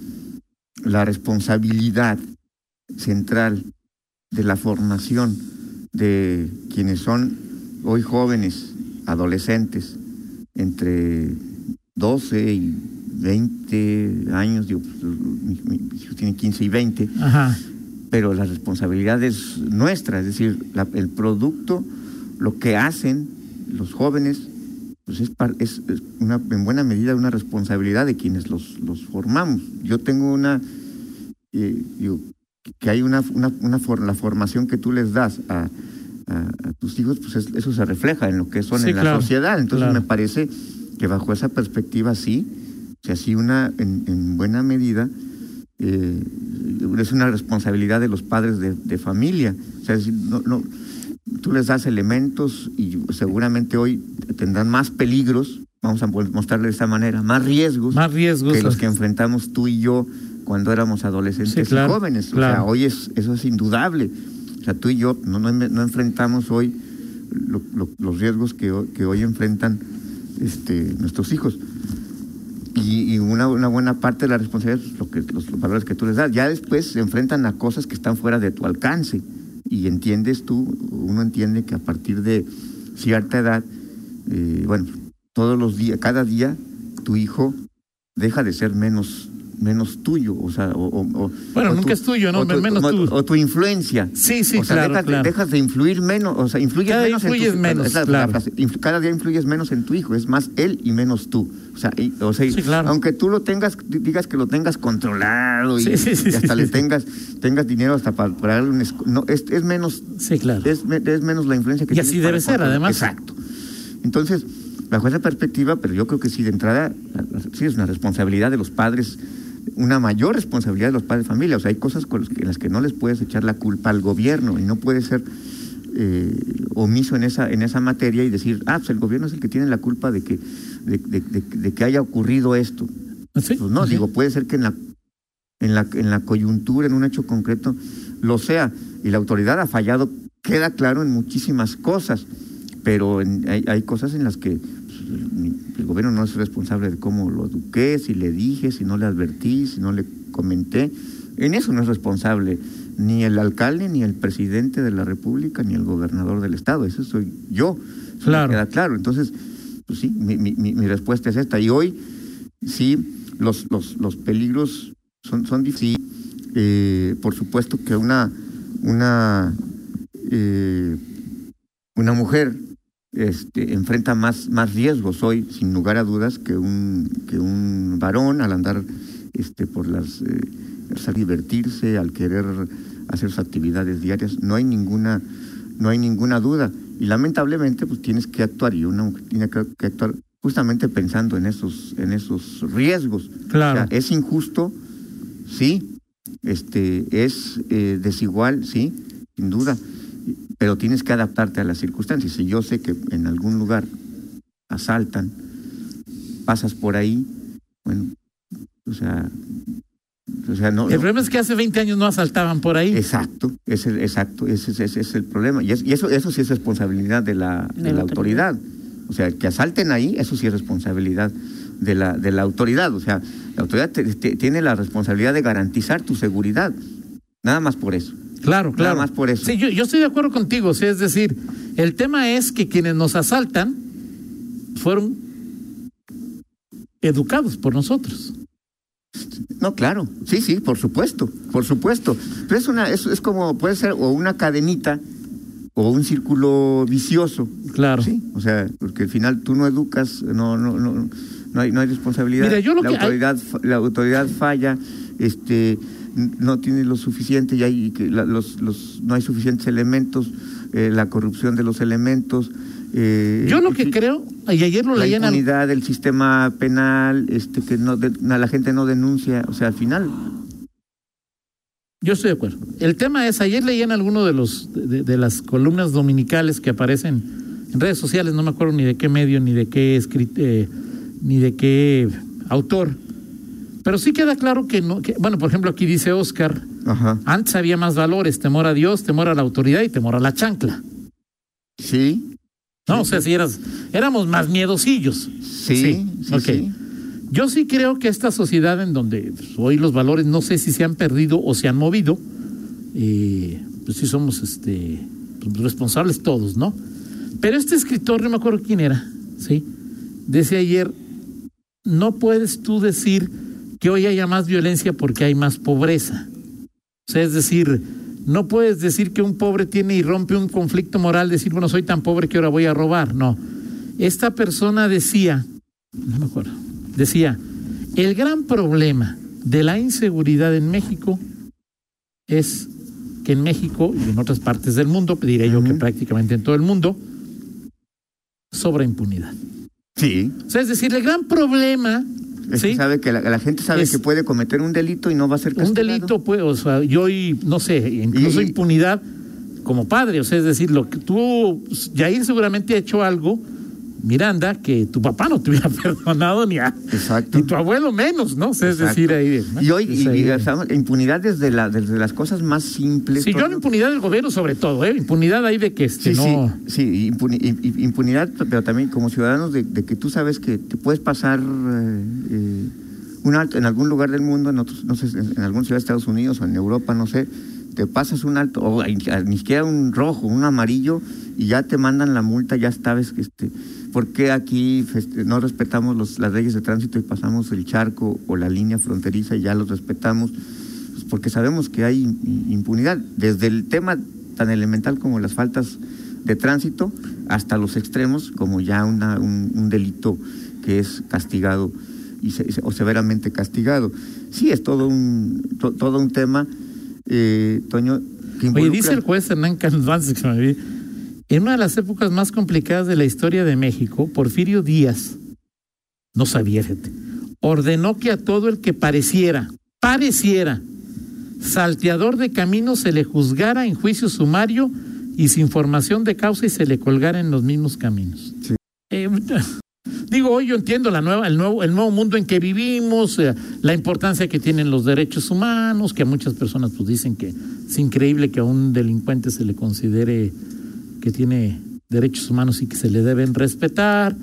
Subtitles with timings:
[0.83, 2.17] la responsabilidad
[2.97, 3.63] central
[4.31, 5.35] de la formación
[5.93, 7.37] de quienes son
[7.83, 8.73] hoy jóvenes,
[9.05, 9.95] adolescentes,
[10.55, 11.29] entre
[11.95, 12.75] 12 y
[13.19, 14.81] 20 años, digo,
[15.91, 17.57] mis hijos tienen 15 y 20, Ajá.
[18.09, 21.83] pero la responsabilidad es nuestra, es decir, la- el producto,
[22.39, 23.27] lo que hacen
[23.71, 24.47] los jóvenes,
[25.05, 29.61] pues es, es- es una, en buena medida una responsabilidad de quienes los, los formamos.
[29.83, 30.61] Yo tengo una,
[31.53, 32.19] eh, digo,
[32.79, 35.69] que hay una, una, una for- la formación que tú les das a,
[36.27, 38.97] a- a tus hijos, pues es- eso se refleja en lo que son Sí, en
[38.97, 39.59] la sociedad.
[39.59, 39.93] Entonces claro.
[40.01, 40.49] me parece
[40.99, 42.45] que bajo esa perspectiva sí,
[43.03, 45.09] o sea, sí una, en, en buena medida,
[45.79, 46.21] eh,
[46.97, 49.55] es una responsabilidad de los padres de, de familia.
[49.81, 50.63] O sea, es decir, no, no,
[51.47, 54.03] tú les das elementos y seguramente hoy
[54.37, 58.53] tendrán más peligros, vamos a mostrarle de esta manera, más riesgos Más riesgos.
[58.53, 60.05] que los que enfrentamos tú y yo
[60.43, 62.33] cuando éramos adolescentes Sí, claro, y jóvenes.
[62.33, 64.09] O sea, hoy es, eso es indudable.
[64.61, 66.75] O sea, tú y yo no, no, no enfrentamos hoy
[67.31, 69.79] lo- lo- los riesgos que, que hoy enfrentan
[70.41, 71.57] este, nuestros hijos.
[72.75, 75.83] Y, y una, una buena parte de la responsabilidad es lo que, los, los valores
[75.83, 76.31] que tú les das.
[76.31, 79.21] Ya después se enfrentan a cosas que están fuera de tu alcance.
[79.69, 82.45] Y entiendes tú, uno entiende que a partir de
[82.95, 83.63] cierta edad,
[84.29, 84.85] eh, bueno,
[85.33, 86.55] todos los días, cada día,
[87.03, 87.53] tu hijo
[88.15, 92.31] deja de ser menos menos tuyo, o sea, o, o- Bueno, o nunca es tuyo,
[92.31, 92.39] ¿no?
[92.41, 93.07] o tu, Menos o- tú.
[93.09, 94.07] o tu influencia.
[94.13, 95.23] Sí, sí, o sea, claro, dejas, de- claro.
[95.23, 98.31] dejas de influir menos, o sea, influyes Cada menos en influyes tu, menos, esa claro.
[98.31, 101.51] frase, cada día influyes menos en tu hijo, es más él y menos tú.
[101.73, 102.89] O sea, y- o sea, Sí, claro.
[102.89, 106.35] aunque tú lo tengas, di- digas que lo tengas controlado y, Sí, sí, sí, y
[106.35, 107.05] hasta le tengas,
[107.41, 110.61] tengas dinero hasta para, para darle un no, es, es menos Sí, claro.
[110.69, 112.91] es, me- es menos la influencia que Y tienes así para debe ser, además.
[112.91, 113.33] Exacto.
[114.03, 114.45] Entonces,
[114.89, 116.93] bajo esa perspectiva, pero yo creo que sí, de entrada,
[117.53, 119.17] sí es una responsabilidad de los padres,
[119.75, 121.57] una mayor responsabilidad de los padres de familia.
[121.57, 123.53] O sea, hay cosas con las que, en las que no les puedes echar la
[123.55, 125.23] culpa al gobierno y no puedes ser
[125.95, 126.35] eh,
[126.75, 129.47] omiso en esa, en esa materia y decir, ah, pues el gobierno es el que
[129.49, 130.39] tiene la culpa de que,
[130.85, 132.87] de, de- de- de que haya ocurrido esto.
[133.35, 133.55] ¿Sí?
[133.55, 133.91] Pues no, Sí.
[133.91, 134.73] digo, puede ser que en la,
[135.59, 137.75] en la en la coyuntura, en un hecho concreto,
[138.21, 138.71] lo sea.
[139.03, 140.09] Y la autoridad ha fallado,
[140.43, 142.25] queda claro en muchísimas cosas,
[142.83, 144.59] pero en- hay, hay cosas en las que
[145.07, 149.05] el, gobierno no es responsable de cómo lo eduqué, si le dije, si no le
[149.05, 150.91] advertí, si no le comenté.
[151.37, 152.57] En eso no es responsable
[152.97, 156.85] ni el alcalde, ni el presidente de la República, ni el gobernador del Estado.
[156.85, 157.77] Eso soy yo.
[158.07, 158.49] Eso me Claro.
[158.51, 158.95] queda claro.
[158.95, 159.31] Entonces,
[159.85, 161.59] pues sí, mi, mi- mi- mi respuesta es esta.
[161.59, 161.93] Y hoy
[162.65, 162.97] sí,
[163.39, 166.01] los, los, los peligros son, son difíciles.
[166.55, 168.31] Eh, por supuesto que una,
[168.81, 169.53] una,
[170.31, 170.97] eh,
[171.95, 172.55] una mujer
[173.17, 178.41] este, enfrenta más, más riesgos hoy, sin lugar a dudas, que un, que un varón
[178.41, 178.83] al andar
[179.33, 180.21] este, por las...
[180.21, 180.39] eh,
[181.07, 182.45] al divertirse, al querer
[183.07, 184.41] hacer sus actividades diarias.
[184.41, 185.21] No hay ninguna,
[185.77, 186.71] no hay ninguna duda.
[186.99, 191.45] Y lamentablemente, pues tienes que actuar, y una mujer tiene que, actuar justamente pensando en
[191.45, 193.29] esos, en esos riesgos.
[193.49, 193.83] Claro.
[193.83, 194.71] O sea, es injusto,
[195.47, 195.99] sí,
[196.43, 198.93] este, es eh, desigual, sí,
[199.35, 199.77] sin duda,
[200.57, 202.33] pero tienes que adaptarte a las circunstancias.
[202.33, 203.85] Si yo sé que en algún lugar
[204.69, 205.31] asaltan,
[206.45, 207.25] pasas por ahí,
[207.85, 208.05] bueno,
[208.85, 209.29] o sea,
[210.49, 212.95] o sea, no, El no- problema es que hace 20 años no asaltaban por ahí.
[212.95, 215.63] Exacto, es el, exacto, ese, ese- ese es el problema.
[215.63, 218.57] Y, es- y eso, eso sí es responsabilidad de la, de De la autoridad.
[219.09, 221.31] O sea, que asalten ahí, eso sí es responsabilidad
[221.79, 222.93] de la, de la autoridad.
[222.93, 223.21] O sea,
[223.55, 226.73] la autoridad te- te- tiene la responsabilidad de garantizar tu seguridad.
[227.43, 228.13] Nada más por eso.
[228.41, 228.97] Claro, Nada claro.
[228.97, 229.45] más por eso.
[229.45, 230.71] Sí, yo, yo estoy de acuerdo contigo.
[230.71, 231.37] es decir,
[231.75, 233.75] el tema es que quienes nos asaltan
[234.75, 235.15] fueron
[237.01, 238.33] educados por nosotros.
[239.59, 242.15] No, claro, sí, sí, por supuesto, por supuesto.
[242.47, 244.99] Pero es una, es, es como puede ser o una cadenita
[245.73, 247.47] o un círculo vicioso.
[247.73, 248.03] Claro.
[248.03, 251.09] Sí, o sea, porque al final tú no educas, no, no, no,
[251.53, 252.47] no hay, no hay responsabilidad.
[252.47, 254.77] Mira, yo lo la que autoridad, la autoridad falla,
[255.17, 255.79] este,
[256.17, 260.29] no tiene lo suficiente y hay que la- los, los, no hay suficientes elementos,
[260.73, 262.49] eh, la corrupción de los elementos.
[262.93, 265.83] eh, Yo lo que sí, creo, y ayer lo la leí en al- impunidad del
[265.83, 270.09] sistema penal, este, que no, de- la gente no denuncia, o sea, al final.
[272.01, 272.57] Yo estoy de acuerdo.
[272.79, 276.69] El tema es, ayer leí en alguno de los de, de las columnas dominicales que
[276.69, 277.23] aparecen
[277.73, 280.69] en redes sociales, no me acuerdo ni de qué medio, ni de qué escrit- eh,
[281.21, 282.07] ni de qué
[282.49, 282.91] autor.
[283.83, 287.19] Pero sí queda claro que no, que- bueno, por ejemplo, aquí dice Oscar, Ajá.
[287.25, 290.33] antes había más valores, temor a Dios, temor a la autoridad y temor a la
[290.33, 290.81] chancla.
[291.79, 292.33] Sí,
[292.87, 293.59] No, o sea, si eras,
[293.93, 295.29] éramos más miedosillos.
[295.41, 296.41] sí, Sí, sí, ok.
[296.41, 296.71] sí.
[297.31, 300.71] Yo sí creo que esta sociedad en donde pues, hoy los valores no sé si
[300.71, 302.17] se han perdido o se han movido,
[302.95, 305.01] eh, pues sí somos este,
[305.41, 306.73] pues, responsables todos, ¿no?
[307.41, 309.05] Pero este escritor, no me acuerdo quién era,
[309.37, 309.65] ¿sí?
[310.25, 310.91] Decía ayer,
[311.83, 313.29] no puedes tú decir
[313.79, 316.27] que hoy haya más violencia porque hay más pobreza.
[317.07, 317.81] O sea, es decir,
[318.25, 321.83] no puedes decir que un pobre tiene y rompe un conflicto moral, decir, bueno, soy
[321.83, 323.15] tan pobre que ahora voy a robar.
[323.15, 323.37] No.
[323.97, 325.45] Esta persona decía,
[325.93, 326.51] no me acuerdo,
[326.95, 327.39] decía,
[327.95, 331.17] el gran problema de la inseguridad en México
[332.27, 332.67] es
[333.23, 336.55] que en México y en otras partes del mundo, diré yo que prácticamente en todo
[336.55, 336.97] el mundo,
[338.51, 339.33] sobra impunidad.
[339.95, 340.31] Sí.
[340.45, 342.05] O sea, es decir, el gran problema
[342.51, 342.75] Es que ¿sí?
[342.75, 345.35] sabe que la, la gente sabe Es- que puede cometer un delito y no va
[345.35, 345.87] a ser un castigado.
[345.87, 349.01] delito, pues, o sea, yo y no sé, incluso Y- impunidad
[349.63, 351.63] como padre, o sea, es decir, lo que tú,
[351.95, 353.39] Jair seguramente ha hecho algo,
[354.03, 357.39] Miranda, que tu papá no te hubiera perdonado ni a, Exacto.
[357.39, 358.49] y tu abuelo menos, ¿no?
[358.49, 359.43] O sea, es decir, ahí.
[359.53, 359.61] ¿no?
[359.61, 360.21] Y hoy, Es y- ahí.
[360.25, 363.23] y, o sea, impunidad desde, la, desde las cosas más simples.
[363.23, 364.95] Sí, yo la impunidad del gobierno sobre todo, ¿eh?
[364.97, 366.53] Impunidad ahí de que este, Sí, no...
[366.67, 370.77] sí, sí, impuni- impunidad, pero también como ciudadanos de, de que tú sabes que te
[370.77, 372.69] puedes pasar eh, eh,
[373.23, 375.77] un alto en algún lugar del mundo, en otros, no sé, en, en alguna ciudad
[375.77, 377.27] de Estados Unidos o en Europa, no sé,
[377.75, 381.01] te pasas un alto, o ni ni siquiera un rojo, un amarillo,
[381.37, 383.51] y ya te mandan la multa, ya sabes que este,
[383.93, 384.85] ¿por qué aquí
[385.25, 389.35] no respetamos los, las leyes de tránsito y pasamos el charco o la línea fronteriza
[389.35, 390.31] y ya los respetamos?
[390.31, 393.97] Pues porque sabemos que hay im- impunidad, desde el tema
[394.35, 395.77] tan elemental como las faltas
[396.25, 396.91] de tránsito
[397.29, 400.17] hasta los extremos como ya una, un, un delito
[400.65, 401.71] que es castigado
[402.21, 403.91] y se- se- o severamente castigado.
[404.31, 406.45] Sí, es todo un, to- todo un tema,
[407.05, 408.01] eh, Toño,
[408.41, 409.77] que Oye, dice el juez Hernán que me
[410.33, 410.57] olvide,
[411.29, 415.17] en una de las épocas más complicadas de la historia de México, Porfirio Díaz,
[416.13, 416.91] no sabía, fíjate,
[417.41, 420.61] ordenó que a todo el que pareciera, pareciera,
[421.39, 424.71] salteador de camino se le juzgara en juicio sumario
[425.17, 428.33] y sin formación de causa y se le colgara en los mismos caminos.
[428.41, 428.55] Sí.
[428.89, 429.09] Eh,
[430.09, 433.35] digo, hoy yo entiendo la nueva, el, nuevo, el nuevo mundo en que vivimos, eh,
[433.61, 437.33] la importancia que tienen los derechos humanos, que a muchas personas pues dicen que
[437.67, 440.31] es increíble que a un delincuente se le considere
[441.07, 441.57] que tiene
[441.89, 444.13] derechos humanos y que se le deben respetar.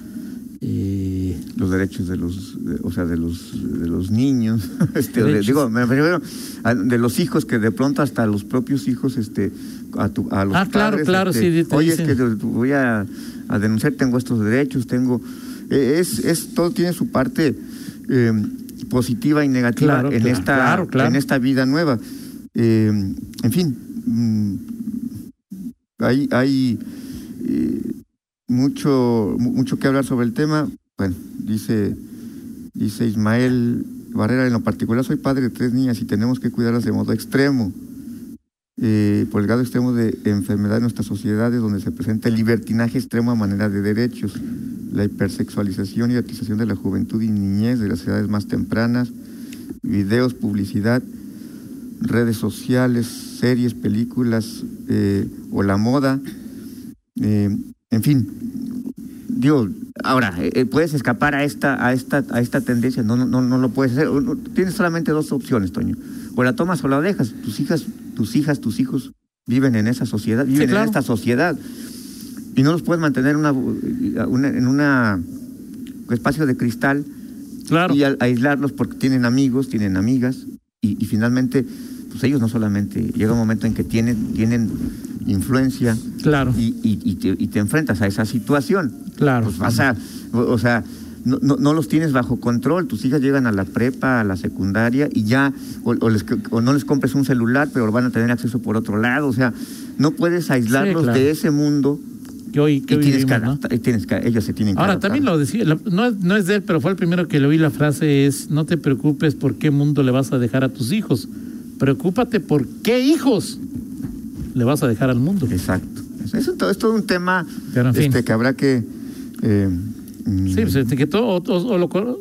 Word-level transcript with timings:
Eh, 0.60 1.36
los 1.56 1.70
derechos 1.70 2.08
de 2.08 2.16
los, 2.16 2.62
de- 2.64 2.78
o 2.82 2.90
sea, 2.92 3.04
de 3.06 3.16
los, 3.16 3.52
de 3.80 3.86
los 3.86 4.10
niños, 4.10 4.68
este, 4.94 5.22
de- 5.22 5.40
digo, 5.40 5.68
me 5.70 5.84
refiero 5.86 6.20
a- 6.62 6.74
de 6.74 6.98
los 6.98 7.18
hijos 7.20 7.44
que 7.46 7.58
de 7.58 7.70
pronto 7.70 8.02
hasta 8.02 8.26
los 8.26 8.44
propios 8.44 8.86
hijos, 8.88 9.16
este, 9.16 9.50
a, 9.98 10.08
tu- 10.10 10.28
a 10.30 10.44
los 10.44 10.54
Ah, 10.56 10.66
claro, 10.70 10.90
padres, 10.92 11.06
claro, 11.06 11.30
este, 11.30 11.62
sí, 11.62 11.68
te 11.68 11.74
oye, 11.76 11.90
dicen. 11.92 12.08
es 12.10 12.16
que 12.16 12.22
te- 12.22 12.34
voy 12.46 12.72
a, 12.72 13.06
a 13.48 13.58
denunciar, 13.58 13.92
tengo 13.92 14.16
estos 14.18 14.40
derechos, 14.40 14.86
tengo, 14.86 15.20
eh, 15.70 15.96
es, 16.00 16.18
es, 16.18 16.54
todo 16.54 16.70
tiene 16.70 16.92
su 16.92 17.08
parte 17.08 17.54
eh, 18.10 18.32
positiva 18.90 19.42
y 19.44 19.48
negativa 19.48 20.00
Claro, 20.00 20.12
en 20.12 20.20
claro, 20.22 20.38
esta, 20.38 20.86
claro, 20.90 21.08
en 21.10 21.16
esta 21.16 21.38
vida 21.38 21.64
nueva. 21.66 21.98
Eh, 22.54 22.88
en 23.42 23.52
fin, 23.52 23.76
mm, 24.06 24.73
hay, 25.98 26.28
hay 26.32 26.78
eh, 27.46 27.92
mucho, 28.48 29.36
mu- 29.38 29.52
mucho 29.52 29.78
que 29.78 29.86
hablar 29.86 30.04
sobre 30.04 30.26
el 30.26 30.32
tema. 30.32 30.68
Bueno, 30.96 31.14
dice, 31.38 31.96
dice 32.74 33.06
Ismael 33.06 33.84
Barrera, 34.12 34.46
en 34.46 34.52
lo 34.52 34.60
particular 34.60 35.04
soy 35.04 35.16
padre 35.16 35.42
de 35.42 35.50
tres 35.50 35.72
niñas 35.72 36.00
y 36.00 36.04
tenemos 36.04 36.40
que 36.40 36.50
cuidarlas 36.50 36.84
de 36.84 36.92
modo 36.92 37.12
extremo. 37.12 37.72
Eh, 38.76 39.26
por 39.30 39.40
el 39.40 39.46
grado 39.46 39.62
extremo 39.62 39.92
de 39.92 40.18
enfermedad 40.24 40.78
en 40.78 40.82
nuestras 40.82 41.06
sociedades, 41.06 41.60
donde 41.60 41.80
se 41.80 41.92
presenta 41.92 42.28
el 42.28 42.34
libertinaje 42.34 42.98
extremo 42.98 43.30
a 43.30 43.36
manera 43.36 43.68
de 43.68 43.80
derechos, 43.80 44.34
la 44.92 45.04
hipersexualización 45.04 46.10
y 46.10 46.16
utilización 46.16 46.58
de 46.58 46.66
la 46.66 46.74
juventud 46.74 47.22
y 47.22 47.28
niñez 47.28 47.78
de 47.78 47.88
las 47.88 48.04
edades 48.04 48.28
más 48.28 48.48
tempranas, 48.48 49.10
videos, 49.82 50.34
publicidad, 50.34 51.04
redes 52.04 52.36
sociales, 52.36 53.06
series, 53.40 53.74
películas 53.74 54.62
eh, 54.88 55.26
o 55.50 55.62
la 55.62 55.76
moda, 55.76 56.20
eh, 57.20 57.50
en 57.90 58.02
fin, 58.02 58.28
digo, 59.28 59.68
ahora 60.02 60.34
eh, 60.38 60.64
puedes 60.66 60.94
escapar 60.94 61.34
a 61.34 61.44
esta 61.44 61.84
a 61.86 61.92
esta 61.92 62.24
a 62.30 62.40
esta 62.40 62.60
tendencia, 62.60 63.02
no 63.02 63.16
no 63.16 63.24
no, 63.26 63.40
no 63.42 63.58
lo 63.58 63.70
puedes 63.70 63.92
hacer. 63.92 64.08
Tienes 64.54 64.74
solamente 64.74 65.12
dos 65.12 65.32
opciones, 65.32 65.72
Toño. 65.72 65.96
O 66.36 66.42
la 66.44 66.54
tomas 66.54 66.82
o 66.84 66.88
la 66.88 67.00
dejas. 67.00 67.32
Tus 67.44 67.60
hijas, 67.60 67.84
tus 68.16 68.36
hijas, 68.36 68.60
tus 68.60 68.80
hijos 68.80 69.12
viven 69.46 69.74
en 69.76 69.86
esa 69.86 70.04
sociedad, 70.06 70.44
viven 70.46 70.68
claro. 70.68 70.82
en 70.84 70.88
esta 70.88 71.02
sociedad 71.02 71.56
y 72.56 72.62
no 72.62 72.72
los 72.72 72.82
puedes 72.82 73.00
mantener 73.00 73.32
en 73.32 73.36
una, 73.38 73.52
una- 73.52 74.48
en 74.48 74.66
una 74.66 75.20
espacio 76.10 76.46
de 76.46 76.56
cristal 76.56 77.04
claro. 77.68 77.94
y 77.94 78.02
a- 78.04 78.16
aislarlos 78.20 78.72
porque 78.72 78.96
tienen 78.96 79.24
amigos, 79.24 79.68
tienen 79.68 79.96
amigas 79.96 80.46
y, 80.80 80.96
y 81.02 81.06
finalmente 81.06 81.64
pues 82.14 82.22
ellos 82.24 82.40
no 82.40 82.48
solamente 82.48 83.02
llega 83.16 83.32
un 83.32 83.38
momento 83.38 83.66
en 83.66 83.74
que 83.74 83.82
tienen 83.82 84.32
tienen 84.34 84.70
influencia 85.26 85.96
Claro, 86.22 86.54
y, 86.56 86.74
y- 86.82 87.00
y 87.04 87.14
te, 87.16 87.34
y 87.38 87.48
te 87.48 87.58
enfrentas 87.58 88.00
a 88.02 88.06
esa 88.06 88.24
situación. 88.24 88.92
claro. 89.16 89.46
Pues 89.46 89.58
vas 89.58 89.80
a, 89.80 89.96
o, 90.32 90.58
sea, 90.58 90.84
no, 91.24 91.38
no, 91.42 91.56
no 91.56 91.72
los 91.74 91.88
tienes 91.88 92.12
bajo 92.12 92.38
control. 92.38 92.86
Tus 92.86 93.04
hijas 93.04 93.20
llegan 93.20 93.46
a 93.46 93.52
la 93.52 93.64
prepa, 93.64 94.20
a 94.20 94.24
la 94.24 94.36
secundaria 94.36 95.08
y 95.12 95.24
ya, 95.24 95.52
o, 95.84 95.94
o 96.00 96.08
les- 96.10 96.24
o 96.50 96.60
no 96.60 96.72
les 96.72 96.84
compres 96.84 97.14
un 97.14 97.24
celular, 97.24 97.68
pero 97.74 97.90
van 97.90 98.04
a 98.04 98.10
tener 98.10 98.30
acceso 98.30 98.60
por 98.60 98.76
otro 98.76 98.96
lado. 99.00 99.26
O 99.28 99.32
sea, 99.32 99.52
no 99.98 100.12
puedes 100.12 100.50
aislarlos 100.50 101.02
claro. 101.04 101.18
de 101.18 101.30
ese 101.30 101.50
mundo 101.50 101.98
Que 102.52 102.60
hoy, 102.60 102.80
que 102.82 102.94
y 102.94 102.96
hoy 102.98 103.02
tienes, 103.04 103.24
que 103.26 103.38
¿no? 103.38 103.58
tienes 103.58 104.06
que- 104.06 104.20
ellos 104.28 104.44
se 104.44 104.52
tienen 104.52 104.74
que 104.76 104.80
Ahora, 104.80 104.92
adaptar. 104.92 105.10
también 105.10 105.24
lo 105.24 105.36
decía, 105.38 105.64
no, 105.64 106.10
no 106.10 106.36
es 106.36 106.46
de 106.46 106.56
él, 106.56 106.62
pero 106.62 106.80
fue 106.80 106.90
el 106.90 106.96
primero 106.96 107.26
que 107.28 107.40
le 107.40 107.46
oí 107.48 107.58
la 107.58 107.70
frase 107.70 108.26
es, 108.26 108.50
no 108.50 108.64
te 108.66 108.76
preocupes 108.76 109.34
por 109.34 109.56
qué 109.56 109.70
mundo 109.70 110.02
le 110.02 110.10
vas 110.10 110.32
a 110.32 110.38
dejar 110.38 110.64
a 110.64 110.68
tus 110.68 110.92
hijos, 110.92 111.28
preocúpate 111.78 112.40
por 112.40 112.66
qué 112.82 113.00
hijos 113.00 113.58
le 114.54 114.64
vas 114.64 114.82
a 114.82 114.88
dejar 114.88 115.10
al 115.10 115.18
mundo. 115.18 115.46
Exacto. 115.50 116.02
Eso 116.24 116.52
es 116.52 116.58
todo, 116.58 116.70
es 116.70 116.78
todo 116.78 116.94
un 116.94 117.06
tema 117.06 117.46
Pero, 117.74 117.88
en 117.90 117.94
fin. 117.94 118.04
este, 118.04 118.24
que 118.24 118.32
habrá 118.32 118.54
que... 118.54 118.82
eh, 119.42 119.68
mm, 120.26 120.46
Sí, 120.48 120.54
pues 120.62 120.74
este, 120.76 120.96
que 120.96 121.06
todo, 121.06 121.26
o- 121.26 121.36
o- 121.42 121.66
o 121.74 121.78
lo 121.78 121.88
cor- 121.88 122.18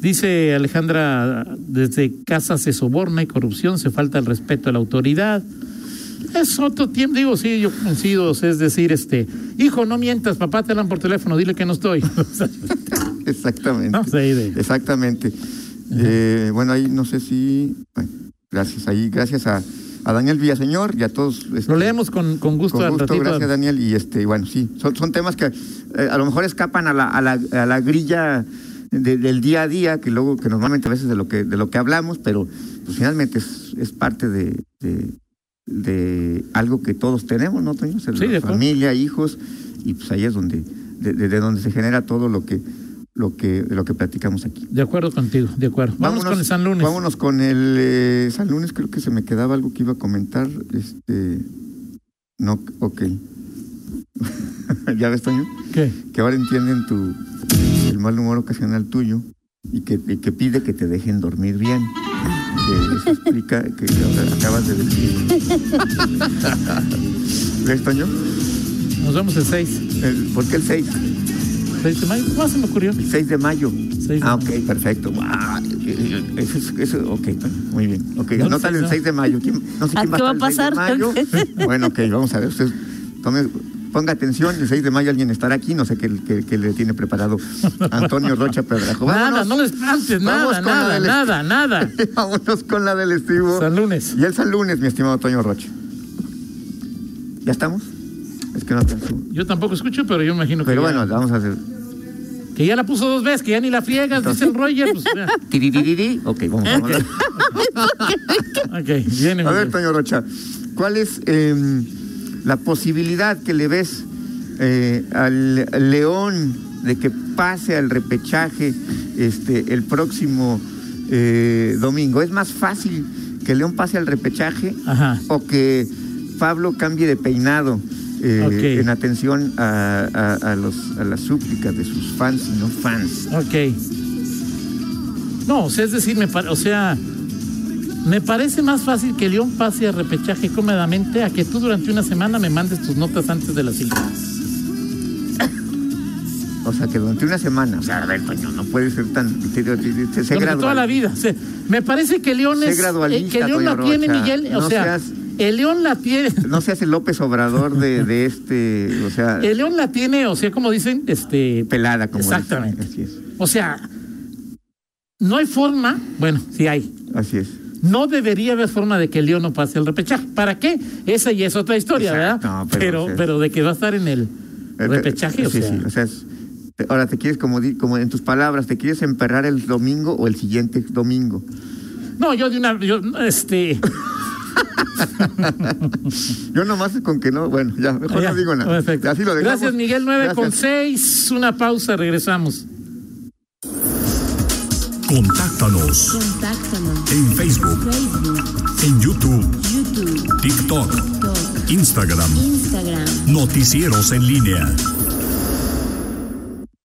dice 0.00 0.54
Alejandra, 0.54 1.46
desde 1.58 2.12
casa 2.24 2.58
se 2.58 2.72
soborna 2.72 3.22
y 3.22 3.26
corrupción, 3.26 3.78
se 3.78 3.90
falta 3.90 4.18
el 4.18 4.26
respeto 4.26 4.68
a 4.70 4.72
la 4.72 4.78
autoridad. 4.78 5.42
Es 6.34 6.58
otro 6.58 6.88
tiempo, 6.88 7.16
digo, 7.16 7.36
sí, 7.36 7.60
yo 7.60 7.70
coincido, 7.82 8.30
es 8.30 8.58
decir, 8.58 8.90
este, 8.92 9.26
hijo, 9.58 9.84
no 9.84 9.98
mientas, 9.98 10.38
papá 10.38 10.62
te 10.62 10.72
hablan 10.72 10.88
por 10.88 10.98
teléfono, 10.98 11.36
dile 11.36 11.54
que 11.54 11.66
no 11.66 11.72
estoy. 11.74 12.02
Exactamente. 13.26 13.90
No, 13.90 14.04
ahí 14.18 14.32
de- 14.32 14.48
Exactamente. 14.58 15.32
Eh, 15.94 16.50
bueno, 16.52 16.72
ahí 16.72 16.88
no 16.88 17.04
sé 17.04 17.20
si. 17.20 17.76
Bueno, 17.94 18.10
gracias. 18.52 18.86
Ahí, 18.86 19.08
gracias 19.10 19.46
a, 19.46 19.62
a 20.04 20.12
Daniel 20.12 20.38
Villaseñor 20.38 20.94
y 20.96 21.02
a 21.02 21.08
todos. 21.08 21.46
este, 21.56 21.72
lo 21.72 21.78
leemos 21.78 22.10
con, 22.10 22.38
con 22.38 22.58
gusto 22.58 22.78
Con 22.78 22.90
gusto, 22.90 23.18
gracias 23.18 23.48
Daniel. 23.48 23.80
Y 23.80 23.94
este, 23.94 24.24
bueno, 24.26 24.46
sí, 24.46 24.68
son, 24.78 24.94
son 24.94 25.10
temas 25.12 25.34
que 25.36 25.46
eh, 25.46 26.08
a 26.10 26.18
lo 26.18 26.26
mejor 26.26 26.44
escapan 26.44 26.86
a 26.86 26.92
la, 26.92 27.08
a 27.08 27.20
la, 27.20 27.40
a 27.52 27.66
la 27.66 27.80
grilla 27.80 28.44
de- 28.90 29.16
del 29.16 29.40
día 29.40 29.62
a 29.62 29.68
día, 29.68 30.00
que 30.00 30.10
luego, 30.10 30.36
que 30.36 30.48
normalmente 30.50 30.86
a 30.88 30.90
veces 30.90 31.08
de 31.08 31.16
lo 31.16 31.26
que, 31.28 31.44
de 31.44 31.56
lo 31.56 31.70
que 31.70 31.78
hablamos, 31.78 32.18
pero 32.18 32.46
pues 32.84 32.96
finalmente 32.98 33.38
es, 33.38 33.74
es 33.78 33.90
parte 33.92 34.28
de, 34.28 34.62
de, 34.80 35.14
de 35.66 36.44
algo 36.52 36.82
que 36.82 36.92
todos 36.94 37.26
tenemos, 37.26 37.62
¿no, 37.62 37.74
Toño? 37.74 37.98
Sí, 38.00 38.40
familia, 38.40 38.92
hijos, 38.92 39.38
y 39.84 39.94
pues 39.94 40.10
ahí 40.12 40.24
es 40.24 40.34
donde, 40.34 40.62
de, 40.98 41.12
de- 41.14 41.28
de 41.28 41.40
donde 41.40 41.62
se 41.62 41.70
genera 41.70 42.02
todo 42.02 42.28
lo 42.28 42.44
que, 42.44 42.60
lo 43.14 43.36
que, 43.36 43.62
de 43.62 43.74
lo 43.74 43.84
que 43.84 43.94
platicamos 43.94 44.44
aquí. 44.44 44.66
De 44.70 44.82
acuerdo 44.82 45.10
contigo, 45.12 45.48
de 45.56 45.66
acuerdo. 45.66 45.94
Vámonos, 45.98 46.24
con 46.24 46.38
el 46.38 46.44
San 46.44 46.64
Lunes. 46.64 46.82
Vámonos 46.82 47.16
con 47.16 47.40
el 47.40 47.76
eh, 47.78 48.30
San 48.34 48.48
Lunes, 48.48 48.72
creo 48.72 48.90
que 48.90 49.00
se 49.00 49.10
me 49.10 49.24
quedaba 49.24 49.54
algo 49.54 49.72
que 49.72 49.82
iba 49.82 49.92
a 49.92 49.96
comentar. 49.96 50.48
Este, 50.72 51.38
no, 52.38 52.58
ok. 52.80 53.02
¿Ya 54.98 55.08
ves, 55.10 55.22
Toño? 55.22 55.44
¿Qué? 55.72 55.92
Que 56.12 56.20
ahora 56.20 56.36
entienden 56.36 56.86
tu, 56.86 57.14
el 57.88 57.98
mal 57.98 58.18
humor 58.18 58.38
ocasional 58.38 58.86
tuyo 58.86 59.20
y 59.70 59.80
que, 59.82 60.00
y 60.08 60.16
que 60.16 60.32
pide 60.32 60.62
que 60.62 60.72
te 60.72 60.86
dejen 60.86 61.20
dormir 61.20 61.58
bien. 61.58 61.82
Que 62.66 62.96
eso 62.96 63.10
explica 63.10 63.62
que 63.62 63.84
acabas 64.38 64.66
de 64.68 64.74
decir. 64.74 65.28
¿Ves, 67.66 67.84
Toño? 67.84 68.06
Nos 69.04 69.14
vemos 69.14 69.36
el 69.36 69.44
6. 69.44 69.80
El- 70.02 70.30
¿Por 70.34 70.44
qué 70.46 70.56
el 70.56 70.62
6? 70.62 70.86
6 71.82 72.00
de 72.00 72.06
mayo. 72.06 72.24
¿Cómo 72.34 72.48
se 72.48 72.58
me 72.58 72.64
ocurrió? 72.66 72.90
El 72.90 73.10
6 73.10 73.28
de 73.28 73.38
mayo. 73.38 73.70
6 73.70 74.08
de 74.08 74.20
Ah, 74.22 74.36
mayo. 74.36 74.48
ok, 74.60 74.66
perfecto. 74.66 75.10
Guau, 75.10 75.62
Eso, 76.36 76.58
es- 76.58 76.72
eso, 76.78 77.12
ok, 77.12 77.28
muy 77.72 77.86
bien. 77.88 78.14
Ok, 78.16 78.32
No, 78.38 78.46
anótale 78.46 78.78
el 78.78 78.84
el 78.84 78.90
6 78.90 79.02
6 79.02 79.04
de 79.04 79.12
mayo. 79.12 79.38
¿Quién- 79.42 79.62
no 79.80 79.88
sé 79.88 79.98
¿A 79.98 80.00
quién 80.02 80.12
va 80.12 80.16
qué 80.16 80.22
a 80.22 80.32
va 80.32 80.46
a 80.46 80.50
estar 80.50 80.72
el 80.72 80.78
6 80.78 80.86
de 80.96 81.24
pasar? 81.24 81.46
mayo. 81.56 81.66
Bueno, 81.66 81.86
ok, 81.88 81.98
vamos 82.10 82.34
a 82.34 82.40
ver. 82.40 82.48
Usted 82.48 82.68
tome, 83.22 83.48
ponga 83.92 84.12
atención, 84.12 84.54
el 84.56 84.68
6 84.68 84.82
de 84.82 84.90
mayo 84.90 85.10
alguien 85.10 85.30
estará 85.30 85.54
aquí, 85.56 85.74
no 85.74 85.84
sé 85.84 85.96
qué, 85.98 86.10
qué- 86.26 86.44
qué 86.44 86.58
le 86.58 86.72
tiene 86.72 86.94
preparado 86.94 87.36
Antonio 87.90 88.34
Rocha 88.36 88.62
Pedrajo. 88.62 89.06
Nada, 89.06 89.44
no 89.44 89.56
le 89.58 89.64
espantes, 89.66 90.22
Vamos 90.22 90.52
nada, 90.52 90.60
nada, 90.62 90.94
del- 90.94 91.02
nada, 91.06 91.42
nada. 91.42 91.90
Vámonos 92.14 92.64
con 92.64 92.84
la 92.84 92.94
del 92.94 93.12
estribo. 93.12 93.58
San 93.60 93.76
Lunes. 93.76 94.14
Y 94.16 94.24
el 94.24 94.34
San 94.34 94.50
Lunes, 94.50 94.78
mi 94.80 94.86
estimado 94.86 95.14
Antonio 95.14 95.42
Rocha. 95.42 95.68
¿Ya 97.44 97.52
estamos? 97.52 97.82
Es 98.56 98.64
que 98.64 98.74
no 98.74 98.80
alcanzó. 98.80 99.18
Yo 99.30 99.46
tampoco 99.46 99.74
escucho, 99.74 100.06
pero 100.06 100.22
yo 100.22 100.34
imagino 100.34 100.64
que. 100.64 100.70
Pero 100.70 100.82
ya- 100.82 100.92
bueno, 100.96 101.06
vamos 101.12 101.32
a 101.32 101.36
hacer. 101.36 101.54
Que 102.56 102.66
ya 102.66 102.76
la 102.76 102.84
puso 102.84 103.08
dos 103.08 103.24
veces, 103.24 103.42
que 103.42 103.52
ya 103.52 103.60
ni 103.60 103.70
la 103.70 103.82
friegas, 103.82 104.24
dice 104.24 104.44
el 104.44 104.54
Roger. 104.54 104.90
Pues, 104.92 105.04
ya. 105.16 105.26
Tiriririri. 105.48 106.20
Ok, 106.24 106.42
vamos, 106.50 106.64
vamos. 106.64 106.90
ok, 108.66 108.88
viene. 109.20 109.42
A 109.42 109.50
ver. 109.52 109.70
Toño 109.70 109.92
Rocha, 109.92 110.22
¿cuál 110.74 110.96
es 110.96 111.20
eh, 111.26 111.54
la 112.44 112.56
posibilidad 112.58 113.38
que 113.38 113.54
le 113.54 113.68
ves 113.68 114.04
eh, 114.58 115.04
al 115.14 115.90
León 115.90 116.54
de 116.84 116.96
que 116.96 117.10
pase 117.10 117.76
al 117.76 117.88
repechaje 117.88 118.74
este, 119.16 119.72
el 119.72 119.82
próximo 119.84 120.60
eh, 121.10 121.76
domingo? 121.80 122.20
¿Es 122.20 122.30
más 122.30 122.48
fácil 122.48 123.06
que 123.44 123.54
León 123.54 123.72
pase 123.74 123.98
al 123.98 124.06
repechaje 124.06 124.74
Ajá. 124.86 125.18
o 125.28 125.44
que 125.46 125.86
Pablo 126.38 126.74
cambie 126.76 127.06
de 127.06 127.16
peinado 127.16 127.80
eh, 128.22 128.78
en 128.80 128.88
atención 128.88 129.52
a, 129.56 130.08
a- 130.42 130.52
a 130.52 130.56
los, 130.56 130.74
a 130.98 131.04
las 131.04 131.20
súplicas 131.20 131.76
de 131.76 131.84
sus 131.84 132.12
fans 132.16 132.42
y 132.54 132.58
no 132.58 132.68
fans? 132.68 133.28
Ok. 133.32 133.72
No, 135.46 135.64
o 135.64 135.70
sea, 135.70 135.84
es 135.84 135.92
decir, 135.92 136.16
me 136.16 136.26
o 136.26 136.56
sea, 136.56 136.96
me 138.06 138.20
parece 138.20 138.62
más 138.62 138.82
fácil 138.82 139.16
que 139.16 139.28
León 139.28 139.50
pase 139.58 139.88
a 139.88 139.92
repechaje 139.92 140.48
cómodamente 140.48 141.24
a 141.24 141.30
que 141.30 141.44
tú 141.44 141.58
durante 141.60 141.90
una 141.90 142.02
semana 142.02 142.38
me 142.38 142.48
mandes 142.50 142.80
tus 142.82 142.96
notas 142.96 143.28
antes 143.28 143.54
de 143.54 143.62
las 143.62 143.74
cinco. 143.76 143.96
O 146.64 146.72
sea, 146.72 146.86
que 146.86 146.98
durante 147.00 147.26
una 147.26 147.38
semana, 147.38 147.80
o 147.80 147.82
sea, 147.82 148.04
a 148.04 148.06
ver, 148.06 148.24
Toño, 148.24 148.52
no 148.52 148.62
puede 148.64 148.88
ser 148.92 149.06
tan... 149.12 149.28
Sé 149.52 149.62
Durante 149.64 150.12
gradual. 150.38 150.58
toda 150.60 150.74
la 150.74 150.86
vida. 150.86 151.10
o 151.12 151.16
sea, 151.16 151.34
me 151.68 151.82
parece 151.82 152.22
que 152.22 152.36
León 152.36 152.62
es. 152.62 152.78
gradualista, 152.78 153.26
eh, 153.26 153.40
que 153.40 153.44
León 153.48 153.64
Toño 153.64 153.84
tiene. 153.84 154.08
Miguel. 154.08 154.46
O 154.54 154.60
No 154.60 154.68
sea, 154.68 154.84
seas- 154.84 155.02
el 155.48 155.56
León 155.56 155.82
la 155.82 155.96
tiene. 155.96 156.30
No 156.48 156.60
se 156.60 156.72
hace 156.72 156.86
López 156.86 157.20
Obrador 157.20 157.78
de, 157.78 158.04
de 158.04 158.26
este, 158.26 159.04
o 159.06 159.10
sea, 159.10 159.38
El 159.42 159.56
León 159.58 159.76
la 159.76 159.88
tiene, 159.92 160.26
o 160.26 160.36
sea, 160.36 160.50
como 160.50 160.70
dicen, 160.70 161.02
este. 161.06 161.64
pelada 161.68 162.08
como 162.08 162.22
Exactamente. 162.24 162.84
dicen. 162.84 163.04
Así 163.04 163.12
es, 163.16 163.20
O 163.38 163.46
sea, 163.46 163.88
no 165.18 165.36
hay 165.36 165.46
forma. 165.46 165.98
Bueno, 166.18 166.40
sí 166.56 166.66
hay. 166.66 166.92
así 167.14 167.38
es. 167.38 167.48
No 167.82 168.06
debería 168.06 168.52
haber 168.52 168.68
forma 168.68 168.96
de 168.98 169.10
que 169.10 169.18
el 169.20 169.26
León 169.26 169.42
no 169.42 169.52
pase 169.52 169.78
el 169.78 169.86
repechaje. 169.86 170.24
¿Para 170.34 170.58
qué? 170.58 170.78
Esa 171.06 171.32
ya 171.32 171.46
es 171.46 171.56
otra 171.56 171.76
historia, 171.76 172.10
Exacto, 172.12 172.48
¿verdad? 172.48 172.66
pero, 172.70 172.78
Pero, 172.78 173.02
o 173.02 173.06
sea, 173.08 173.16
pero 173.16 173.38
de 173.40 173.50
que 173.50 173.62
va 173.62 173.70
a 173.70 173.72
estar 173.72 173.94
en 173.94 174.06
el 174.08 174.22
Eh, 174.78 174.86
repechaje, 174.86 175.46
o 175.46 175.50
sí, 175.50 175.60
sea. 175.62 175.70
sí, 175.70 175.82
o 175.84 175.90
sea, 175.90 176.02
es- 176.04 176.24
ahora 176.88 177.06
te 177.06 177.18
quieres 177.18 177.38
como, 177.38 177.60
como 177.78 177.98
en 177.98 178.08
tus 178.08 178.20
palabras, 178.22 178.66
te 178.66 178.76
quieres 178.76 179.02
emperrar 179.02 179.46
el 179.46 179.66
domingo 179.66 180.14
o 180.14 180.26
el 180.28 180.36
siguiente 180.36 180.80
domingo. 180.90 181.42
No, 182.18 182.34
yo 182.34 182.48
de 182.50 182.58
una. 182.58 182.78
Yo, 182.80 183.00
este. 183.26 183.80
Yo 186.52 186.64
nomás 186.64 186.92
con 187.02 187.20
que 187.20 187.30
no, 187.30 187.48
bueno, 187.48 187.74
ya, 187.78 187.92
mejor 187.92 188.22
ya, 188.22 188.30
no 188.30 188.36
digo 188.36 188.54
nada. 188.54 188.70
perfecto. 188.70 189.10
Así 189.10 189.24
lo 189.24 189.34
dejamos. 189.34 189.60
Gracias, 189.60 189.74
Miguel. 189.74 190.04
9 190.04 190.34
con 190.34 190.44
Gracias. 190.50 190.60
6. 190.60 191.30
Una 191.32 191.56
pausa, 191.56 191.96
regresamos. 191.96 192.66
Contáctanos 195.06 196.12
Contáctanos. 196.12 197.12
en 197.12 197.36
Facebook, 197.36 197.92
Facebook, 197.92 198.44
en 198.82 199.00
YouTube, 199.00 199.60
YouTube, 199.70 200.40
TikTok, 200.40 200.90
TikTok, 200.90 201.70
Instagram. 201.70 202.36
Instagram. 202.36 203.04
Noticieros 203.26 204.10
en 204.12 204.26
línea. 204.26 204.74